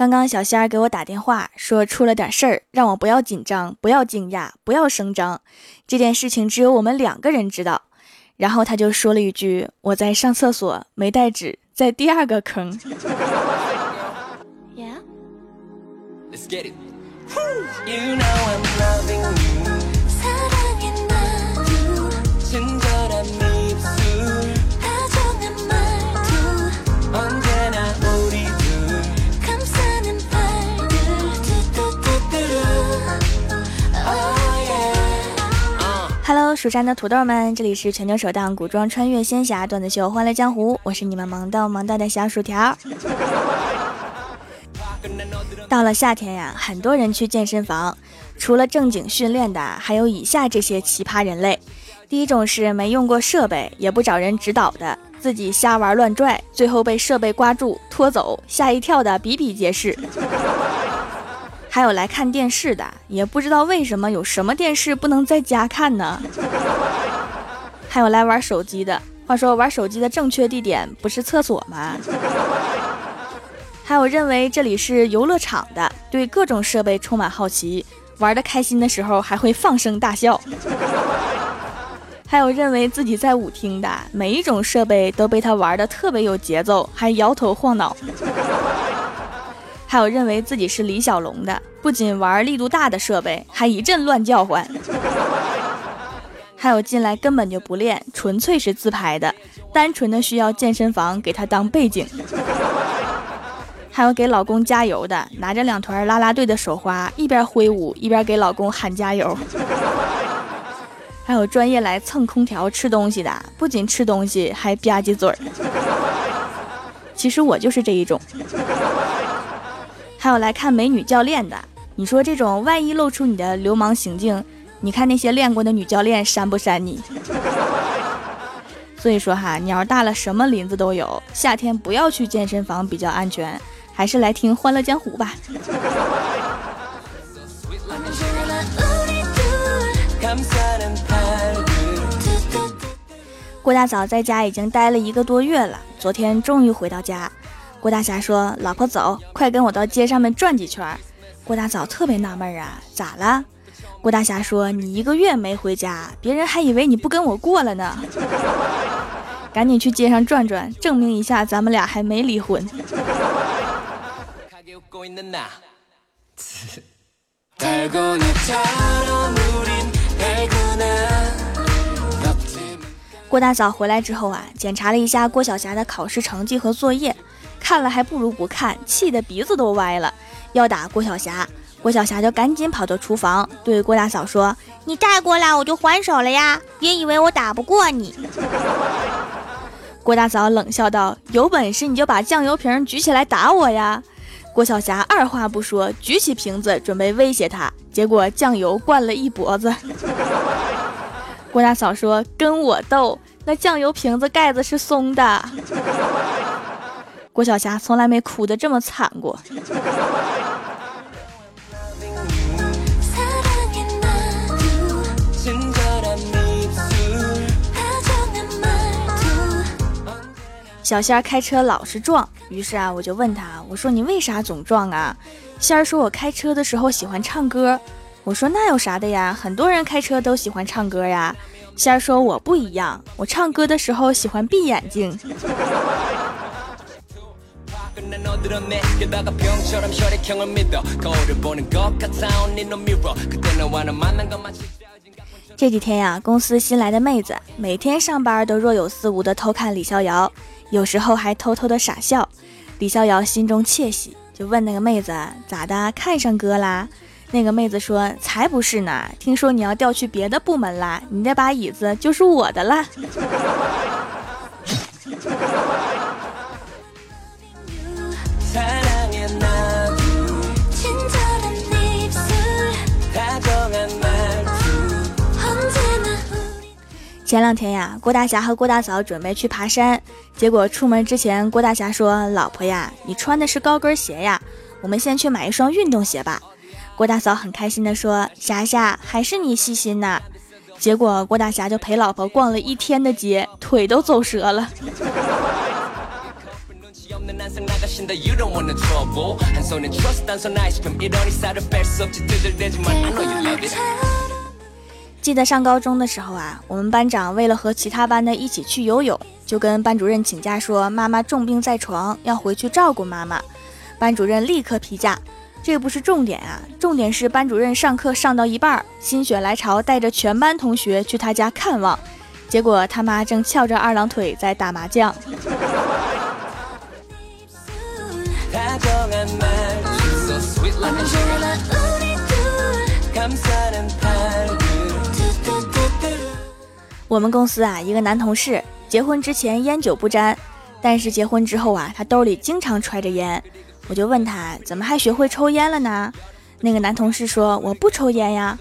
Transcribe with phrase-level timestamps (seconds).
[0.00, 5.42] 刚刚小仙儿给我打电话说出了点事儿，让我不要紧张，不要惊讶，不要声张。
[5.86, 7.82] 这件事情只有我们两个人知道。
[8.38, 12.72] 然后他就说了一句：“我在上厕所，没带纸，在第二个坑。”
[36.54, 42.76] 蜀山的土豆们，这里是全球首档古装穿越仙侠段子秀《欢乐江湖》，我是你们萌逗萌逗的小薯条。
[45.68, 47.96] 到了夏天呀，很多人去健身房，
[48.38, 51.58] 除了正经训练的，还有以下这些奇葩人类。
[52.08, 59.96] 第一种是没用过设备，也不找人指导的，自己瞎玩乱拽，最后被设备刮住拖走，吓一跳的比比皆是。
[61.72, 66.20] 还有来看电视的，也不知道为什么有什么电视不能在家看呢？
[67.88, 71.96] 还有来玩手机的，话说玩手机的正确地点不是厕所吗？
[73.84, 77.86] 还有认为这里是游乐场的，对各种设备充满好奇，
[78.18, 80.40] 玩的开心的时候还会放声大笑。
[82.28, 87.96] 还有认为自己在舞厅的，每一种设备都被他玩的特别有节奏，还摇头晃脑。
[89.92, 94.64] 还有认为自己是李小龙的，不仅玩力度大的设备，还一阵乱叫唤。
[96.54, 99.34] 还有进来根本就不练，纯粹是自拍的，
[99.72, 102.06] 单纯的需要健身房给他当背景。
[103.90, 109.36] 还有给老公加油的，拿着两团拉拉队的手花，一边挥舞一边给老公喊加油。
[111.24, 115.36] 还有专业来蹭空调吃东西的，不仅吃东西还吧唧嘴儿。
[117.12, 118.20] 其实我就是这一种。
[120.22, 121.56] 还有来看美女教练的，
[121.94, 124.44] 你说这种万一露出你的流氓行径，
[124.80, 127.00] 你看那些练过的女教练扇不扇你？
[129.00, 133.58] 所以说哈，鸟大了什么林子都有，夏天不要去健身房比较安全，
[133.94, 135.32] 还是来听《欢乐江湖》吧。
[143.62, 147.32] 郭大嫂在家已经待了一个多月了，昨天终于回到家。
[147.80, 150.86] 郭大侠说：“老婆走，快跟我到街上面转几圈。”
[151.44, 153.42] 郭大嫂特别纳闷啊，咋了？
[154.02, 157.98] 郭大侠说：“你一个月没回家，别人还以为你不跟我过了呢。
[159.52, 162.68] 赶紧去街上转转，证明一下咱们俩还没离婚。”
[173.26, 177.16] 郭大嫂回来之后啊，检查了一下郭晓霞的考试成绩和作业。
[177.70, 180.12] 看了还不如不看，气得鼻子都歪了，
[180.54, 181.46] 要打郭晓霞。
[181.80, 188.12] 郭晓霞就赶紧跑到厨房，对郭大嫂说：“你再过来我就还手了呀，别以为我打不过你。
[190.02, 194.02] ”郭大嫂冷笑道：“有本事你就把酱油瓶举起来打我呀！”
[194.52, 199.72] 郭晓霞二话不说，举起瓶子准备威胁他，结果酱油灌了一脖子。
[201.52, 205.42] 郭大嫂说：“跟我斗，那酱油瓶子盖子是松的。”
[207.40, 209.40] 郭晓霞从来没哭得这么惨过。
[220.82, 225.16] 小仙儿开车老是撞，于是啊，我就问他，我说你为啥总撞啊？
[225.58, 227.80] 仙儿说我开车的时候喜欢唱歌。
[228.22, 229.34] 我说那有啥的呀？
[229.40, 231.34] 很多人开车都喜欢唱歌呀。
[231.74, 235.18] 仙儿说我不一样，我唱歌的时候喜欢闭眼睛。
[245.56, 250.30] 这几天呀，公司新来的妹子每天上班都若有似无的偷看李逍遥，
[250.70, 252.26] 有时候还偷偷的傻笑。
[252.78, 255.12] 李逍遥心中窃喜，就问那个妹子
[255.46, 256.88] 咋的，看上哥啦？
[257.32, 262.84] 那个妹子说才不是呢，听说你要调去别的部门啦，你那把椅子就是我的了。
[277.30, 280.02] 前两天呀，郭大侠和郭大嫂准备去爬山，
[280.36, 284.42] 结果出门之前，郭大侠说：“老婆呀，你穿的是高跟鞋呀，
[284.82, 286.42] 我们先去买一双运动鞋吧。”
[286.98, 290.20] 郭大嫂很开心的说：“霞霞，还是你细心呐。”
[290.76, 294.68] 结果郭大侠就陪老婆逛了一天的街，腿都走折了。
[305.22, 313.40] 记得上高中的时候啊，我们班长为了和其他班的一起去游泳，就跟班主任请假说妈妈重病在床，要回去照顾妈妈。
[313.98, 315.18] 班主任立刻批假。
[315.62, 321.98] 这不是重点啊，重点是班主任上课上到一半，心血来潮带着全班同学去他家看望，
[322.48, 325.14] 结果他妈正翘着二郎腿在打麻将。
[337.10, 340.38] 我们公司啊，一个男同事结婚之前烟酒不沾，
[340.80, 343.42] 但是结婚之后啊，他兜里经常揣着烟。
[343.88, 346.12] 我就问他怎么还学会抽烟了呢？
[346.60, 348.56] 那个男同事说我不抽烟呀。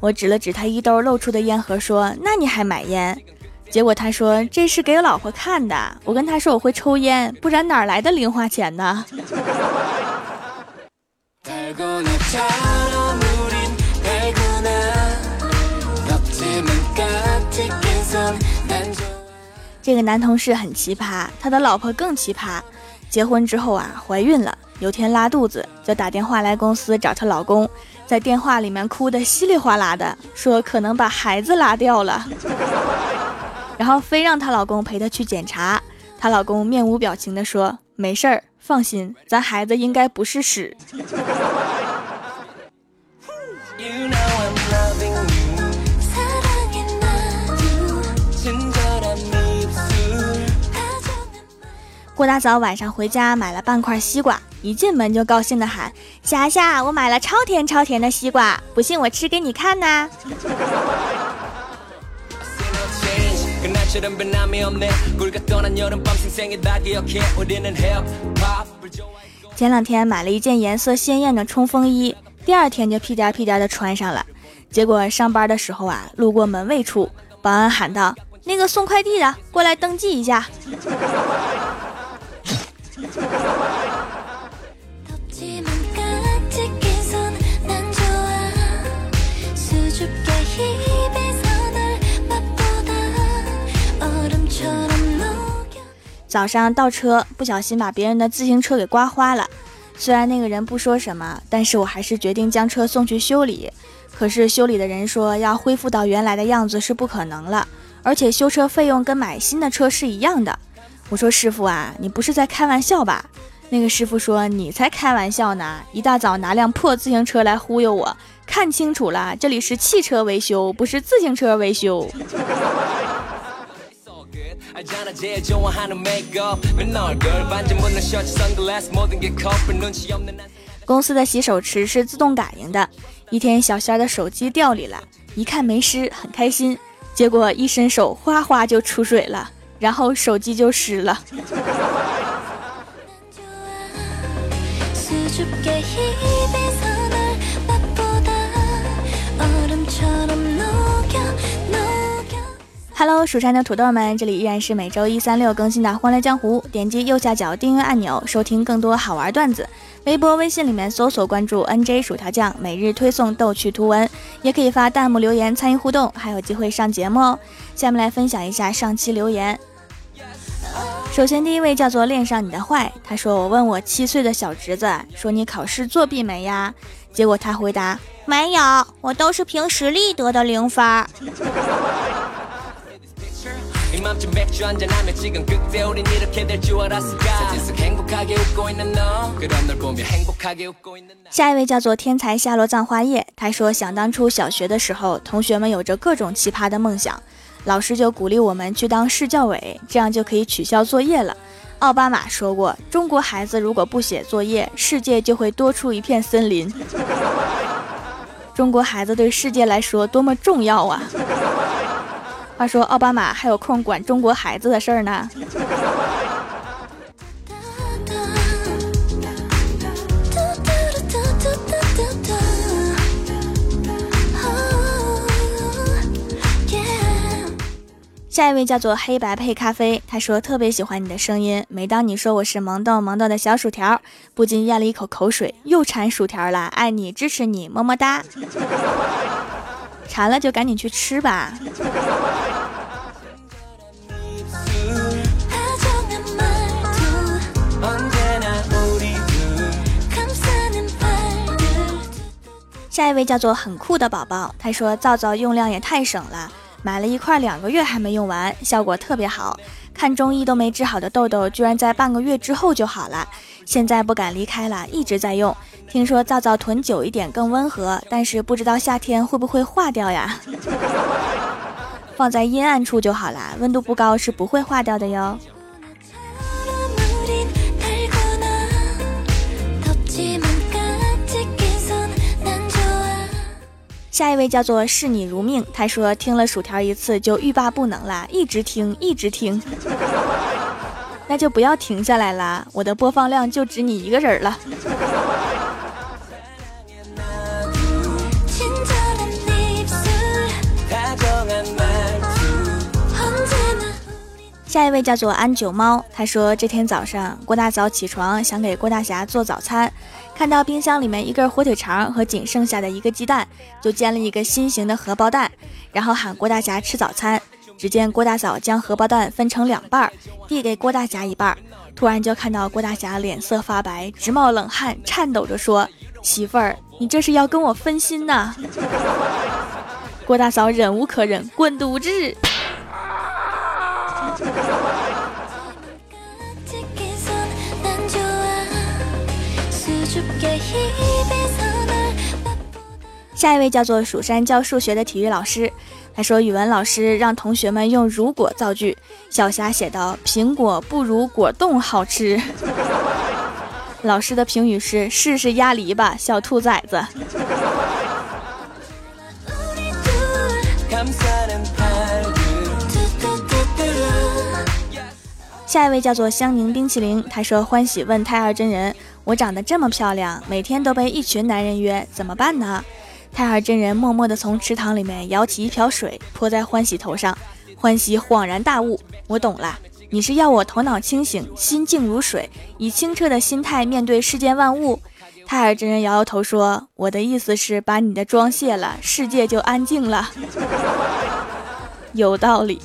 [0.00, 3.16] 我指了指他衣兜露出的烟盒，说那你还买烟？
[3.70, 5.76] 结果他说这是给老婆看的。
[6.04, 9.04] 我跟他说我会抽烟，不然哪来的零花钱呢？
[19.82, 22.60] 这个男同事很奇葩，他的老婆更奇葩。
[23.10, 24.56] 结婚之后啊，怀孕了。
[24.78, 27.68] 有天拉肚子，就打电话来公司找她老公，
[28.06, 32.26] 在电话里面哭得稀里哗啦的，说可能把孩子拉掉了，
[33.78, 35.80] 然后非让她老公陪她去检查。
[36.18, 40.76] 她老公面无表情的说：“没事儿，放心，咱孩子应该不是屎。”
[52.14, 55.90] 郭大嫂晚上回家买了半块西瓜，一进门就高兴地喊
[56.22, 60.08] ：“霞霞，我买了超甜超甜的西瓜，不信我吃给你看呐！”
[69.56, 72.14] 前两天买了一件颜色鲜艳的冲锋衣，
[72.44, 74.24] 第二天就屁颠屁颠的穿上了。
[74.70, 77.10] 结果上班的时候啊，路过门卫处，
[77.40, 78.14] 保安喊道
[78.44, 80.46] ：“那个送快递的，过来登记一下。”
[96.26, 99.46] 早上倒车，不小心把别人的自行车给刮花了。
[99.98, 103.70] 虽然那个人不说什么，但是我还是决定将车送去修理。
[104.16, 107.68] 可是修理的人说，要恢复到原来的样子是不可能了，
[108.02, 110.58] 而且修车费用跟买新的车是一样的。
[111.12, 113.22] 我说师傅啊，你不是在开玩笑吧？
[113.68, 115.78] 那个师傅说你才开玩笑呢！
[115.92, 118.16] 一大早拿辆破自行车来忽悠我，
[118.46, 122.10] 看清楚了，这里是汽车维修，不是自行车维修。
[130.86, 132.88] 公司的洗手池是自动感应的，
[133.28, 134.98] 一天小仙儿的手机掉里了，
[135.34, 136.78] 一看没湿，很开心，
[137.12, 139.50] 结果一伸手，哗哗就出水了。
[139.82, 141.18] 然后手机就湿了。
[152.94, 156.62] Hello，蜀山的土豆们，这里依然是每周一、三、六更新的《欢乐江湖》。
[156.70, 159.68] 点击右下角订阅按钮，收听更多好玩段子。
[160.04, 164.08] 微博、微信里面搜索关注 NJ 薯条酱，每日推送逗趣图文，
[164.42, 167.36] 也可以发弹幕留言参与互动，还有机会上节目哦。
[167.74, 169.58] 下面来分享一下上期留言。
[171.12, 176.72] 首先，第一位叫做恋上你的坏，他说：“我问我七岁的小侄子，说你考试作弊没呀？”
[177.12, 180.82] 结果他回答：“没有，我都是凭实力得的零分。
[191.30, 197.22] ”下一位叫做天才夏洛葬花叶，他说：“想当初小学的时候，同学们有着各种奇葩的梦想。”
[197.64, 201.36] 老师就鼓励我们去当市教委，这样就可以取消作业了。
[201.78, 206.72] 奥巴马说过，中国孩子如果不写作业，世界就会多出一片森林。
[208.54, 211.02] 中国孩子对世界来说多么重要啊！
[212.58, 215.28] 话说，奥巴马还有空管中国孩子的事儿呢。
[228.32, 231.62] 下一位叫做黑白配咖啡他说特别喜欢你的声音。
[231.68, 234.00] 每当你说我是萌豆萌豆的小薯条
[234.32, 238.24] 不禁咽了一口口水又馋薯条了爱你支持你么么哒。
[240.08, 241.52] 馋了就赶紧去吃吧。
[252.88, 256.50] 下一位叫做很酷的宝宝他说皂皂用量也太省了
[256.82, 259.58] 买了一块两个月还没用完，效果特别好。
[259.94, 263.28] 看中医都没治好的痘痘，居然在半个月之后就好了。
[263.64, 265.54] 现在不敢离开了，一直在用。
[265.88, 270.40] 听说皂皂囤久一点更温和，但是不知道夏天会不会化掉呀？
[272.16, 275.38] 放在阴暗处就好啦，温度不高是不会化掉的哟。
[284.12, 289.60] 下一位叫做视你如命，他说听了薯条一次就欲罢不能了，一直听一直听，
[291.26, 294.58] 那就不要停下来啦，我的播放量就只你一个人了。
[304.66, 309.90] 下一位叫做安九猫，他说这天早上郭大嫂起床想给郭大侠做早餐，
[310.42, 313.46] 看到冰箱里面一根火腿肠和仅剩下的一个鸡蛋，
[313.80, 315.48] 就煎了一个心形的荷包蛋，
[315.92, 317.40] 然后喊郭大侠吃早餐。
[317.78, 320.12] 只见郭大嫂将荷包蛋分成两半，
[320.48, 321.56] 递给郭大侠一半，
[321.94, 325.88] 突然就看到郭大侠脸色发白，直冒冷汗，颤抖着说
[326.24, 328.52] ：“媳妇儿，你这是要跟我分心呐？”
[330.26, 332.36] 郭大嫂忍无可忍，滚犊子！
[343.34, 345.72] 下一位叫做蜀山教数学的体育老师，
[346.14, 348.96] 他说语文老师让同学们用“如果”造句，
[349.30, 352.40] 小霞写道：“苹果不如果冻好吃。”
[354.02, 357.02] 老师的评语是：“试试鸭梨吧，小兔崽子。”
[365.66, 372.84] 下一位叫做香凝冰淇淋，他说欢喜问太二真人：“我长得这么漂亮，每天都被一群男人约，怎么办呢？”
[373.32, 377.36] 太二真人默默地从池塘里面舀起一瓢水泼在欢喜头上，
[377.76, 379.78] 欢喜恍然大悟：“我懂了，
[380.10, 385.00] 你是要我头脑清醒，心静如水，以清澈的心态面对世间万物。”
[385.46, 390.30] 太二真人摇摇头说：“我的意思是把你的妆卸了，世界就安静了。
[392.12, 392.80] ”有道理。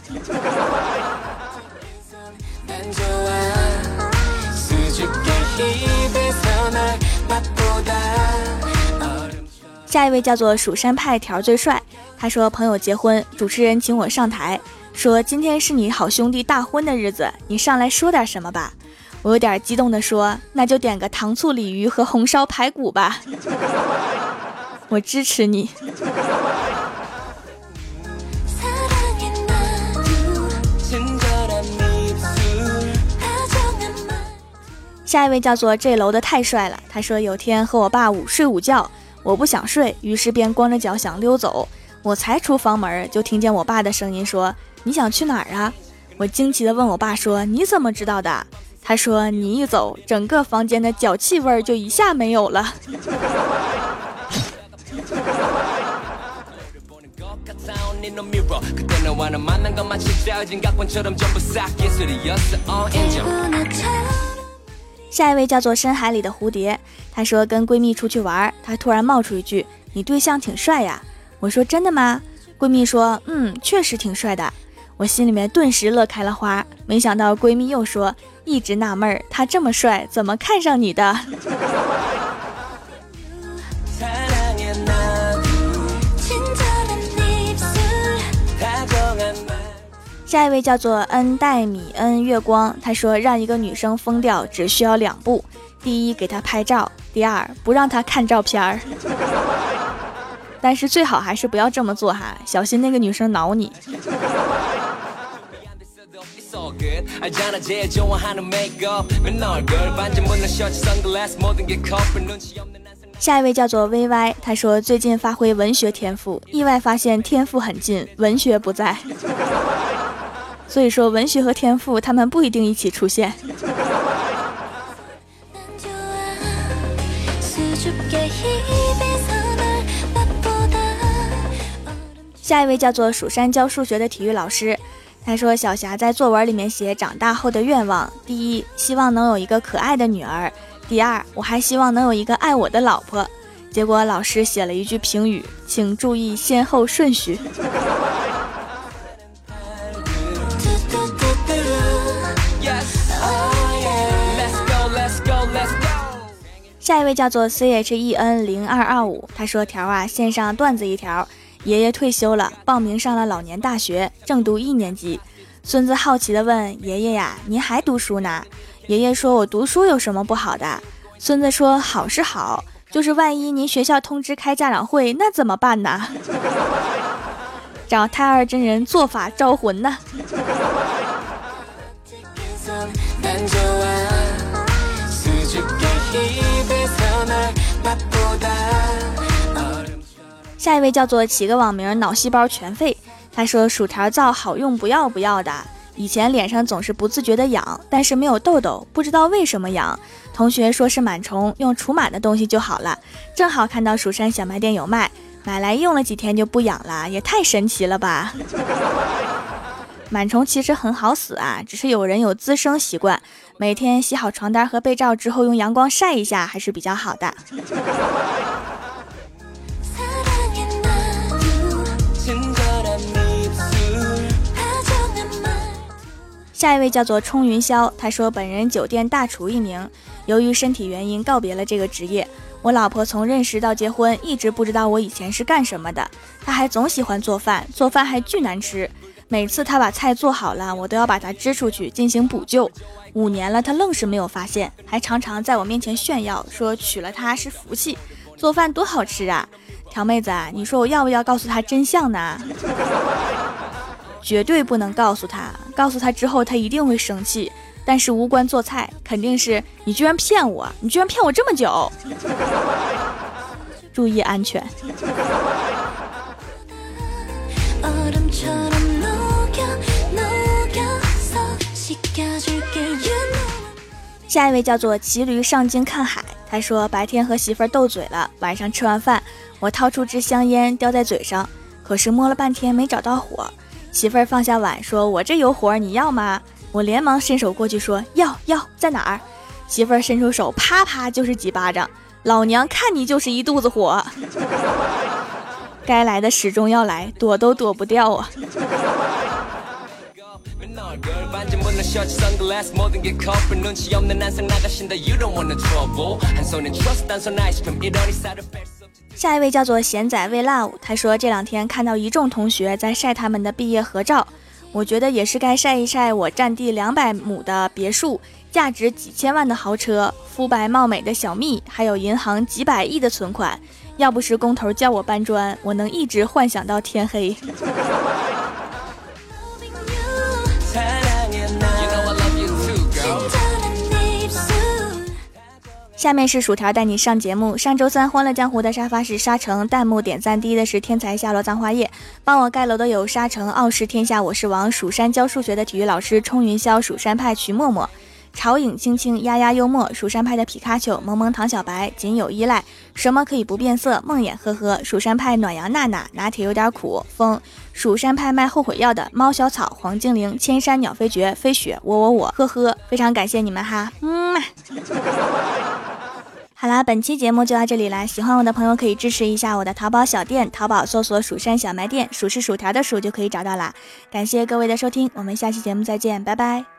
[9.87, 11.81] 下一位叫做蜀山派条最帅，
[12.17, 14.59] 他说朋友结婚，主持人请我上台，
[14.93, 18.73] 说今天是你好兄弟大婚的日子，你上来说点什么吧。
[19.21, 23.19] 我有点激动的说，那就点个糖醋鲤鱼和红烧排骨吧。
[24.89, 25.69] 我支持你。
[35.05, 36.77] 下一位叫做这楼的太帅了。
[36.89, 38.91] 他说有天和我爸午睡午觉，
[39.23, 41.67] 我不想睡，于是便光着脚想溜走。
[42.03, 45.73] 我才出房门，就听见我爸的声音说：“你想去哪儿啊？”
[46.17, 48.47] 我惊奇地问我爸说：“你怎么知道的？”
[48.81, 52.73] 他说：“你一走，整个房间的脚气味就一下没有了。
[65.09, 66.79] ”下一位叫做深海里的蝴蝶，
[67.11, 71.01] 她说跟闺蜜出去玩，她突然冒出一句：“你对象挺帅呀。”
[71.39, 72.21] 我说：“真的吗？”
[72.57, 74.51] 闺蜜说：“嗯，确实挺帅的。”
[74.97, 76.65] 我心里面顿时乐开了花。
[76.87, 81.15] 没想到闺蜜又说：“一直纳闷儿，他这么帅，怎么看上你的？”
[90.27, 95.41] 下一位叫做恩戴米恩月光，他说让一个女生疯掉只需要两步：
[95.81, 98.77] 第一，给她拍照；第二，不让她看照片儿。
[100.59, 103.71] 但是最好还是不要这么做哈，小心那个女生挠你。
[113.17, 118.97] 下一位叫做 VY，他说最近发挥文学天赋，意外发现天赋很近，文学不在。
[120.67, 123.33] 所以说，文学和天赋，他们不一定一起出现。
[132.35, 134.77] 下一位叫做蜀山教数学的体育老师，
[135.25, 140.49] 他说：“小霞在作文里面写长大后的愿望，第一，希望能有一个可爱的女儿；
[140.87, 143.27] 第二，我还希望能有一个爱我的老婆。”
[143.69, 147.37] 结果老师写了一句评语，请注意先后顺序。
[156.87, 161.27] 下一位叫做 C H E N 零二二五，他说条啊，线上段子一条，
[161.65, 165.19] 爷爷退休了，报名上了老年大学，正读一年级。
[165.63, 168.41] 孙子好奇的问爷爷呀，您还读书呢？
[168.85, 170.81] 爷爷说，我读书有什么不好的？
[171.19, 176.07] 孙子说，好是好，就是万一您学校通知开家长会，那怎么办呢？
[177.85, 179.97] 找太二真人做法招魂呢。
[190.57, 192.97] 下一位叫做起个网名脑细胞全废，
[193.31, 195.51] 他说薯条皂好用不要不要的，
[195.95, 199.97] 以前脸上总是不自觉的痒，但是没有痘痘，不知道为什么痒。
[200.33, 202.97] 同学说是螨虫，用除螨的东西就好了。
[203.35, 205.09] 正好看到蜀山小卖店有卖。
[205.43, 208.33] 买来用了几天就不痒了，也太神奇了吧！
[210.09, 213.21] 螨虫其实很好死啊，只是有人有滋生习惯，
[213.57, 217.33] 每天洗好床单和被罩之后用阳光晒一下还是比较好的。
[226.53, 229.89] 下一位叫做冲云霄，他说本人酒店大厨一名，
[230.25, 232.27] 由于身体原因告别了这个职业。
[232.61, 236.09] 我老婆从认识到结婚，一直不知道我以前是干什么的。
[236.43, 238.89] 她还总喜欢做饭，做饭还巨难吃。
[239.29, 242.69] 每次她把菜做好了，我都要把它支出去进行补救。
[243.13, 247.97] 五年了，她愣是没有发现，还常常在我面前炫耀，说娶了她是福气，
[248.37, 249.47] 做饭多好吃啊！
[249.89, 252.41] 条妹子，你说我要不要告诉她真相呢？
[254.21, 257.51] 绝对不能告诉她，告诉她之后她一定会生气。
[257.85, 260.67] 但是无关做菜，肯定是你居然骗我！
[260.81, 261.89] 你居然骗我这么久！
[263.93, 264.61] 注意安全。
[274.37, 279.23] 下一位叫做骑驴上京看海，他说白天和媳妇儿斗嘴了，晚上吃完饭，
[279.59, 281.49] 我掏出支香烟叼在嘴上，
[281.83, 283.51] 可是摸了半天没找到火。
[283.91, 286.39] 媳妇儿放下碗说：“我这有火，你要吗？”
[286.71, 289.19] 我连忙伸手过去说：“要要在哪儿？”
[289.67, 291.89] 媳妇儿伸出手，啪啪就是几巴掌。
[292.21, 294.05] 老娘看你就是一肚子火，
[295.83, 298.29] 该来的始终要来，躲都躲不掉啊！
[309.15, 314.27] 下一位叫做贤仔为 love，他说这两天看到一众同学在晒他们的毕业合照。
[314.73, 318.19] 我觉得也是该晒一晒我占地两百亩的别墅，
[318.51, 323.59] 价值几千万的豪车，肤白貌美的小蜜，还有银行几百亿的存款。
[323.95, 327.35] 要不是工头叫我搬砖，我能一直幻想到天黑。
[335.97, 337.57] 下面是薯条带你上节目。
[337.57, 341.89] 上周三欢乐江湖的沙发是沙城，弹幕点赞第一的是天才下落葬花叶，
[342.23, 347.89] 帮我盖楼的有沙城傲视天下我是王，蜀山教数学的体育老师冲云霄，蜀山派徐默默，
[348.37, 353.99] 潮影青青丫丫幽默，蜀山派的皮卡丘萌萌糖小白仅有依赖，什么可以不变色？
[354.05, 357.41] 梦魇呵呵，蜀山派暖阳娜娜拿铁有点苦风，
[357.73, 364.39] 蜀山派卖后悔药的猫小草黄精灵千山鸟飞绝飞雪我我我呵呵，非常感谢你们哈，嗯。
[366.53, 368.05] 好啦，本期节目就到这里啦！
[368.05, 373.73] 喜欢我的朋友可以支持一下我的淘宝小店，淘宝搜索“蜀山小卖店”，数是薯条的数就可以找到啦。
[374.11, 376.76] 感谢各位的收听，我们下期节目再见，拜拜。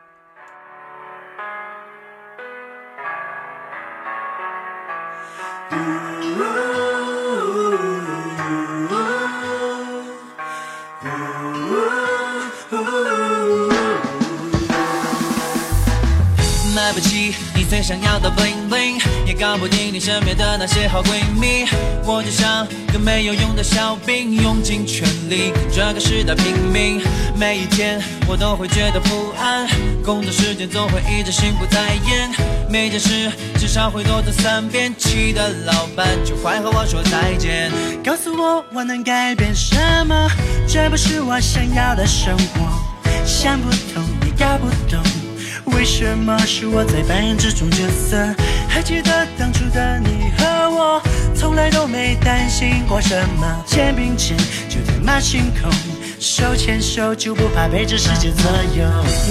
[17.69, 21.67] 最想要的 bling bling，也搞不定你身边的那些好闺蜜。
[22.03, 26.99] 我就像个没有用的小兵，用尽全力跟这个时代拼命。
[27.37, 29.67] 每一天我都会觉得不安，
[30.03, 32.31] 工作时间总会一直心不在焉。
[32.67, 37.71] 每件事至少会多做三遍，气的老板就快和我说再见。
[38.03, 39.77] 告诉我我能改变什
[40.07, 40.27] 么？
[40.67, 42.67] 这不是我想要的生活。
[43.23, 45.18] 想不通也搞不懂。
[45.79, 48.17] 为什么是我在扮演这种角色？
[48.67, 51.01] 还记得当初的你和我，
[51.33, 53.63] 从来都没担心过什么。
[53.65, 54.35] 肩并肩
[54.67, 55.71] 就天马行空，
[56.19, 58.85] 手牵手就不怕被这世界左右。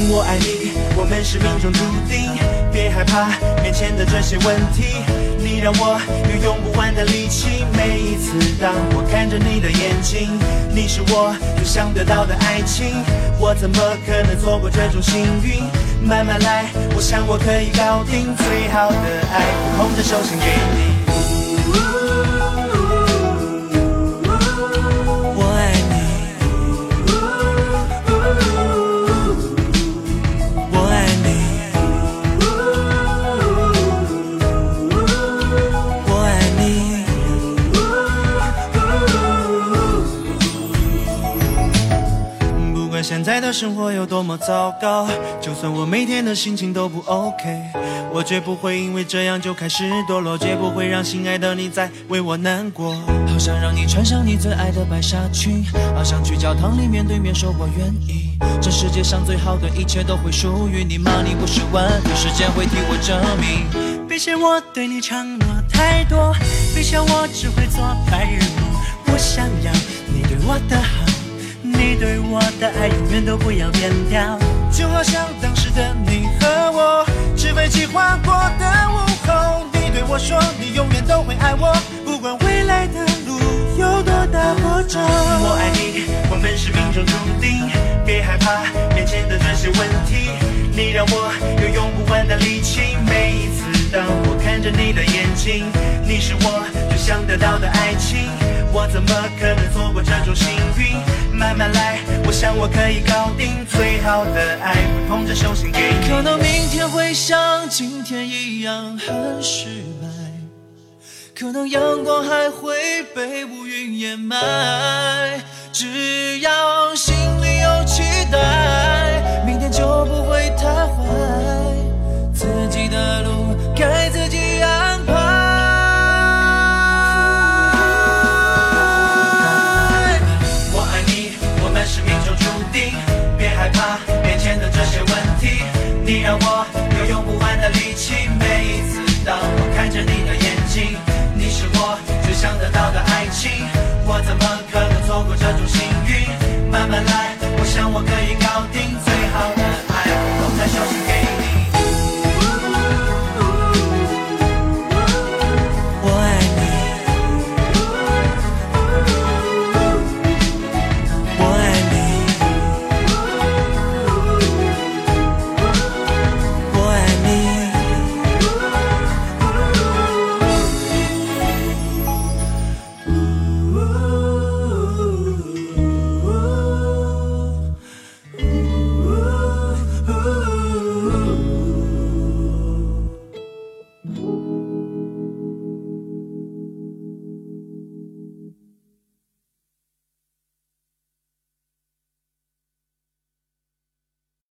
[0.09, 2.31] 我爱你，我们是命中注定。
[2.73, 3.29] 别害怕
[3.63, 5.05] 面前的这些问题，
[5.37, 6.01] 你让我
[6.33, 7.63] 有用不完的力气。
[7.77, 10.31] 每一次当我看着你的眼睛，
[10.75, 13.05] 你是我最想得到的爱情，
[13.39, 15.61] 我怎么可能错过这种幸运？
[16.03, 18.97] 慢慢来，我想我可以搞定最好的
[19.33, 19.45] 爱，
[19.77, 20.98] 空着手心给你。
[43.53, 45.09] 生活有多么糟糕，
[45.41, 47.63] 就算我每天的心情都不 OK，
[48.13, 52.95] 我绝不会因为这样就开始堕落，绝不会让心爱的你再为我难过。
[53.27, 58.39] 好想让你穿上你最爱的白纱裙，好想去教堂里面对面说我愿意。
[58.61, 61.23] 这世界上最好的一切都会属于你吗？
[61.25, 64.07] 你不是问题，时间会替我证明。
[64.07, 66.35] 别嫌我对你承诺太多，
[66.75, 67.81] 别笑我只会做
[68.11, 69.13] 白日梦。
[69.13, 69.73] 我想要
[70.13, 71.08] 你对我的好。
[71.99, 74.39] 你对我的爱永远都不要变调，
[74.71, 77.05] 就好像当时的你和我，
[77.37, 79.67] 纸飞机划过的午后。
[79.73, 83.41] 你对我说，你永远都会爱我，不管未来的路
[83.81, 85.01] 有多大波折。
[85.01, 87.69] 我爱你，我们是命中注定，
[88.07, 88.63] 别害怕
[88.95, 90.31] 面前的这些问题。
[90.71, 95.65] 你让我有用不完的力气，每一次当我看着你的眼睛，
[96.07, 98.29] 你是我最想得到的爱情。
[98.71, 99.09] 我怎么
[99.41, 100.95] 可能错过这种幸运？
[101.33, 106.07] 慢慢来，我想我可以搞定最好的爱，会捧着手心给你。
[106.07, 110.09] 可能明天会像今天一样很失败，
[111.35, 114.37] 可能阳光还会被乌云掩埋。
[115.73, 120.48] 只要心里有期待，明天就不会。
[143.31, 143.51] 情
[144.07, 146.71] 我怎么可能错过这种幸运？
[146.71, 148.97] 慢慢来我想我可以搞定